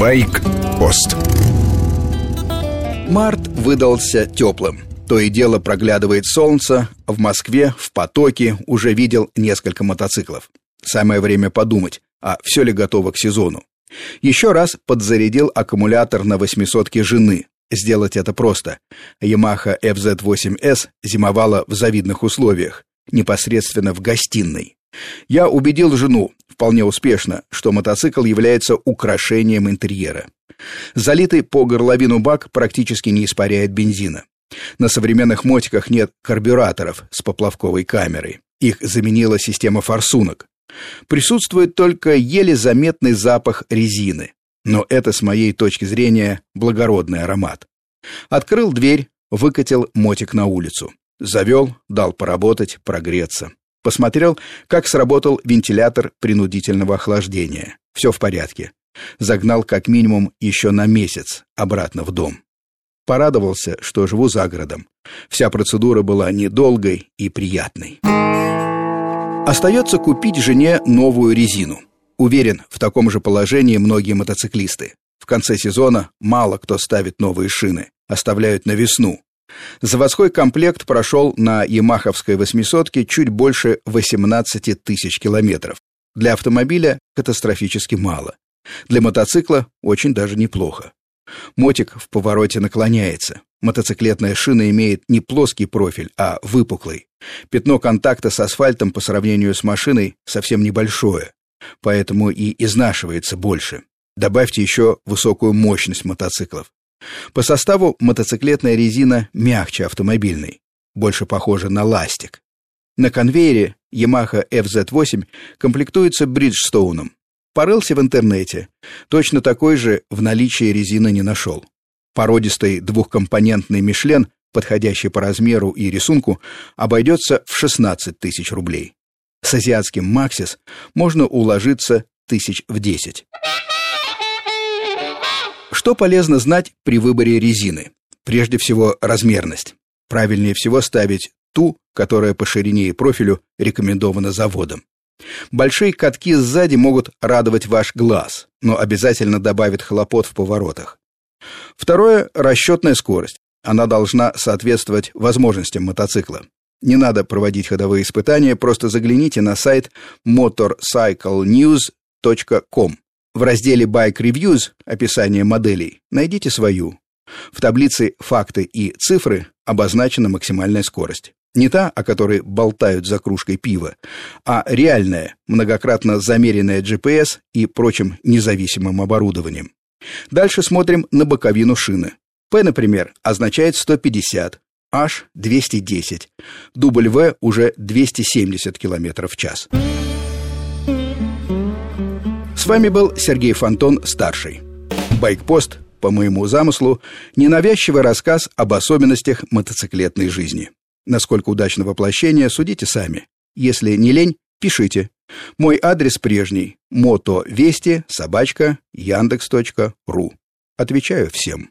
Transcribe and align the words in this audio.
Байк-пост 0.00 1.14
Март 3.10 3.48
выдался 3.48 4.24
теплым. 4.24 4.80
То 5.06 5.18
и 5.18 5.28
дело 5.28 5.58
проглядывает 5.58 6.24
солнце. 6.24 6.88
В 7.06 7.20
Москве, 7.20 7.74
в 7.76 7.92
потоке, 7.92 8.56
уже 8.66 8.94
видел 8.94 9.30
несколько 9.36 9.84
мотоциклов. 9.84 10.50
Самое 10.82 11.20
время 11.20 11.50
подумать, 11.50 12.00
а 12.22 12.38
все 12.42 12.62
ли 12.62 12.72
готово 12.72 13.12
к 13.12 13.18
сезону. 13.18 13.62
Еще 14.22 14.52
раз 14.52 14.78
подзарядил 14.86 15.52
аккумулятор 15.54 16.24
на 16.24 16.38
800-ке 16.38 17.02
жены. 17.02 17.48
Сделать 17.70 18.16
это 18.16 18.32
просто. 18.32 18.78
Yamaha 19.22 19.78
FZ8S 19.82 20.88
зимовала 21.02 21.64
в 21.66 21.74
завидных 21.74 22.22
условиях, 22.22 22.84
непосредственно 23.12 23.92
в 23.92 24.00
гостиной. 24.00 24.78
Я 25.28 25.48
убедил 25.48 25.96
жену, 25.96 26.32
вполне 26.48 26.84
успешно, 26.84 27.42
что 27.50 27.72
мотоцикл 27.72 28.24
является 28.24 28.76
украшением 28.76 29.68
интерьера. 29.68 30.26
Залитый 30.94 31.42
по 31.42 31.64
горловину 31.64 32.18
бак 32.18 32.50
практически 32.50 33.08
не 33.08 33.24
испаряет 33.24 33.72
бензина. 33.72 34.24
На 34.78 34.88
современных 34.88 35.44
мотиках 35.44 35.90
нет 35.90 36.12
карбюраторов 36.22 37.04
с 37.10 37.22
поплавковой 37.22 37.84
камерой. 37.84 38.40
Их 38.60 38.76
заменила 38.80 39.38
система 39.38 39.80
форсунок. 39.80 40.46
Присутствует 41.06 41.74
только 41.74 42.14
еле 42.14 42.54
заметный 42.56 43.12
запах 43.12 43.64
резины. 43.70 44.32
Но 44.64 44.84
это, 44.88 45.12
с 45.12 45.22
моей 45.22 45.52
точки 45.52 45.84
зрения, 45.84 46.42
благородный 46.54 47.22
аромат. 47.22 47.66
Открыл 48.28 48.72
дверь, 48.72 49.08
выкатил 49.30 49.88
мотик 49.94 50.34
на 50.34 50.46
улицу. 50.46 50.92
Завел, 51.18 51.76
дал 51.88 52.12
поработать, 52.12 52.78
прогреться. 52.84 53.52
Посмотрел, 53.82 54.38
как 54.66 54.86
сработал 54.86 55.40
вентилятор 55.44 56.12
принудительного 56.20 56.96
охлаждения. 56.96 57.78
Все 57.94 58.12
в 58.12 58.18
порядке. 58.18 58.72
Загнал 59.18 59.62
как 59.62 59.88
минимум 59.88 60.32
еще 60.40 60.70
на 60.70 60.86
месяц 60.86 61.44
обратно 61.56 62.02
в 62.02 62.10
дом. 62.10 62.42
Порадовался, 63.06 63.76
что 63.80 64.06
живу 64.06 64.28
за 64.28 64.46
городом. 64.48 64.86
Вся 65.28 65.48
процедура 65.50 66.02
была 66.02 66.30
недолгой 66.30 67.10
и 67.16 67.28
приятной. 67.28 68.00
Остается 69.46 69.98
купить 69.98 70.36
жене 70.36 70.80
новую 70.84 71.34
резину. 71.34 71.80
Уверен, 72.18 72.62
в 72.68 72.78
таком 72.78 73.10
же 73.10 73.20
положении 73.20 73.78
многие 73.78 74.12
мотоциклисты. 74.12 74.94
В 75.18 75.26
конце 75.26 75.56
сезона 75.56 76.10
мало 76.20 76.58
кто 76.58 76.76
ставит 76.76 77.20
новые 77.20 77.48
шины, 77.48 77.90
оставляют 78.06 78.66
на 78.66 78.72
весну, 78.72 79.20
Заводской 79.80 80.30
комплект 80.30 80.86
прошел 80.86 81.34
на 81.36 81.64
ямаховской 81.64 82.36
восьмисотке 82.36 83.04
чуть 83.04 83.28
больше 83.28 83.80
18 83.86 84.82
тысяч 84.82 85.18
километров. 85.18 85.78
Для 86.14 86.32
автомобиля 86.32 86.98
катастрофически 87.14 87.94
мало. 87.94 88.36
Для 88.88 89.00
мотоцикла 89.00 89.66
очень 89.82 90.14
даже 90.14 90.36
неплохо. 90.36 90.92
Мотик 91.56 91.94
в 91.96 92.08
повороте 92.08 92.60
наклоняется. 92.60 93.40
Мотоциклетная 93.60 94.34
шина 94.34 94.70
имеет 94.70 95.02
не 95.08 95.20
плоский 95.20 95.66
профиль, 95.66 96.10
а 96.16 96.38
выпуклый. 96.42 97.06
Пятно 97.50 97.78
контакта 97.78 98.30
с 98.30 98.40
асфальтом 98.40 98.90
по 98.90 99.00
сравнению 99.00 99.54
с 99.54 99.62
машиной 99.62 100.16
совсем 100.24 100.62
небольшое, 100.62 101.32
поэтому 101.82 102.30
и 102.30 102.54
изнашивается 102.62 103.36
больше. 103.36 103.82
Добавьте 104.16 104.62
еще 104.62 104.98
высокую 105.04 105.52
мощность 105.52 106.04
мотоциклов. 106.04 106.72
По 107.32 107.42
составу 107.42 107.96
мотоциклетная 108.00 108.74
резина 108.74 109.28
мягче 109.32 109.86
автомобильной, 109.86 110.60
больше 110.94 111.26
похожа 111.26 111.68
на 111.68 111.84
ластик. 111.84 112.42
На 112.96 113.10
конвейере 113.10 113.76
Yamaha 113.94 114.46
FZ8 114.50 115.24
комплектуется 115.58 116.26
бриджстоуном. 116.26 117.12
Порылся 117.54 117.94
в 117.94 118.00
интернете. 118.00 118.68
Точно 119.08 119.40
такой 119.40 119.76
же 119.76 120.02
в 120.10 120.22
наличии 120.22 120.72
резины 120.72 121.10
не 121.10 121.22
нашел. 121.22 121.64
Породистый 122.14 122.80
двухкомпонентный 122.80 123.80
Мишлен, 123.80 124.28
подходящий 124.52 125.08
по 125.08 125.20
размеру 125.20 125.70
и 125.70 125.90
рисунку, 125.90 126.40
обойдется 126.76 127.42
в 127.46 127.56
16 127.56 128.18
тысяч 128.18 128.52
рублей. 128.52 128.94
С 129.42 129.54
азиатским 129.54 130.04
Максис 130.04 130.58
можно 130.94 131.26
уложиться 131.26 132.04
тысяч 132.28 132.62
в 132.68 132.78
10. 132.78 133.24
Что 135.80 135.94
полезно 135.94 136.38
знать 136.38 136.72
при 136.84 136.98
выборе 136.98 137.40
резины? 137.40 137.92
Прежде 138.26 138.58
всего, 138.58 138.98
размерность. 139.00 139.76
Правильнее 140.10 140.52
всего 140.52 140.82
ставить 140.82 141.30
ту, 141.54 141.78
которая 141.94 142.34
по 142.34 142.44
ширине 142.44 142.88
и 142.88 142.92
профилю 142.92 143.40
рекомендована 143.58 144.30
заводом. 144.30 144.82
Большие 145.50 145.94
катки 145.94 146.34
сзади 146.34 146.76
могут 146.76 147.08
радовать 147.22 147.64
ваш 147.64 147.94
глаз, 147.94 148.48
но 148.60 148.78
обязательно 148.78 149.42
добавят 149.42 149.80
хлопот 149.80 150.26
в 150.26 150.34
поворотах. 150.34 150.98
Второе 151.78 152.28
расчетная 152.34 152.94
скорость. 152.94 153.40
Она 153.62 153.86
должна 153.86 154.34
соответствовать 154.36 155.10
возможностям 155.14 155.84
мотоцикла. 155.84 156.42
Не 156.82 156.96
надо 156.96 157.24
проводить 157.24 157.68
ходовые 157.68 158.02
испытания, 158.02 158.54
просто 158.54 158.90
загляните 158.90 159.40
на 159.40 159.56
сайт 159.56 159.90
motorcyclenews.com. 160.28 162.98
В 163.34 163.42
разделе 163.42 163.86
Bike 163.86 164.16
Reviews 164.16 164.70
описание 164.84 165.44
моделей 165.44 166.00
найдите 166.10 166.50
свою. 166.50 166.98
В 167.52 167.60
таблице 167.60 168.14
«Факты 168.18 168.64
и 168.64 168.92
цифры» 168.98 169.46
обозначена 169.64 170.28
максимальная 170.28 170.82
скорость. 170.82 171.32
Не 171.54 171.68
та, 171.68 171.90
о 171.90 172.02
которой 172.02 172.40
болтают 172.42 173.06
за 173.06 173.18
кружкой 173.18 173.56
пива, 173.56 173.96
а 174.44 174.64
реальная, 174.66 175.36
многократно 175.46 176.20
замеренная 176.20 176.82
GPS 176.82 177.38
и 177.54 177.66
прочим 177.66 178.18
независимым 178.24 179.00
оборудованием. 179.00 179.72
Дальше 180.30 180.62
смотрим 180.62 181.06
на 181.10 181.24
боковину 181.24 181.76
шины. 181.76 182.14
P, 182.50 182.62
например, 182.64 183.12
означает 183.22 183.76
150, 183.76 184.60
H– 184.92 185.24
210, 185.34 186.28
W 186.76 187.36
уже 187.40 187.74
270 187.76 188.78
км 188.78 189.28
в 189.28 189.36
час. 189.36 189.68
Вами 192.70 192.88
был 192.88 193.16
Сергей 193.16 193.52
Фонтон, 193.52 194.00
старший. 194.04 194.60
Байкпост, 195.20 195.78
по 196.00 196.12
моему 196.12 196.46
замыслу, 196.46 197.02
ненавязчивый 197.34 198.02
рассказ 198.02 198.48
об 198.54 198.72
особенностях 198.74 199.42
мотоциклетной 199.50 200.28
жизни. 200.28 200.70
Насколько 201.04 201.48
удачно 201.48 201.82
воплощение, 201.82 202.48
судите 202.48 202.86
сами. 202.86 203.26
Если 203.56 203.96
не 203.96 204.12
лень, 204.12 204.36
пишите. 204.60 205.10
Мой 205.58 205.80
адрес 205.82 206.18
прежний– 206.18 206.76
мотовести 206.92 208.04
собачка 208.06 208.78
яндекс.ру. 208.94 210.32
Отвечаю 210.76 211.28
всем. 211.32 211.70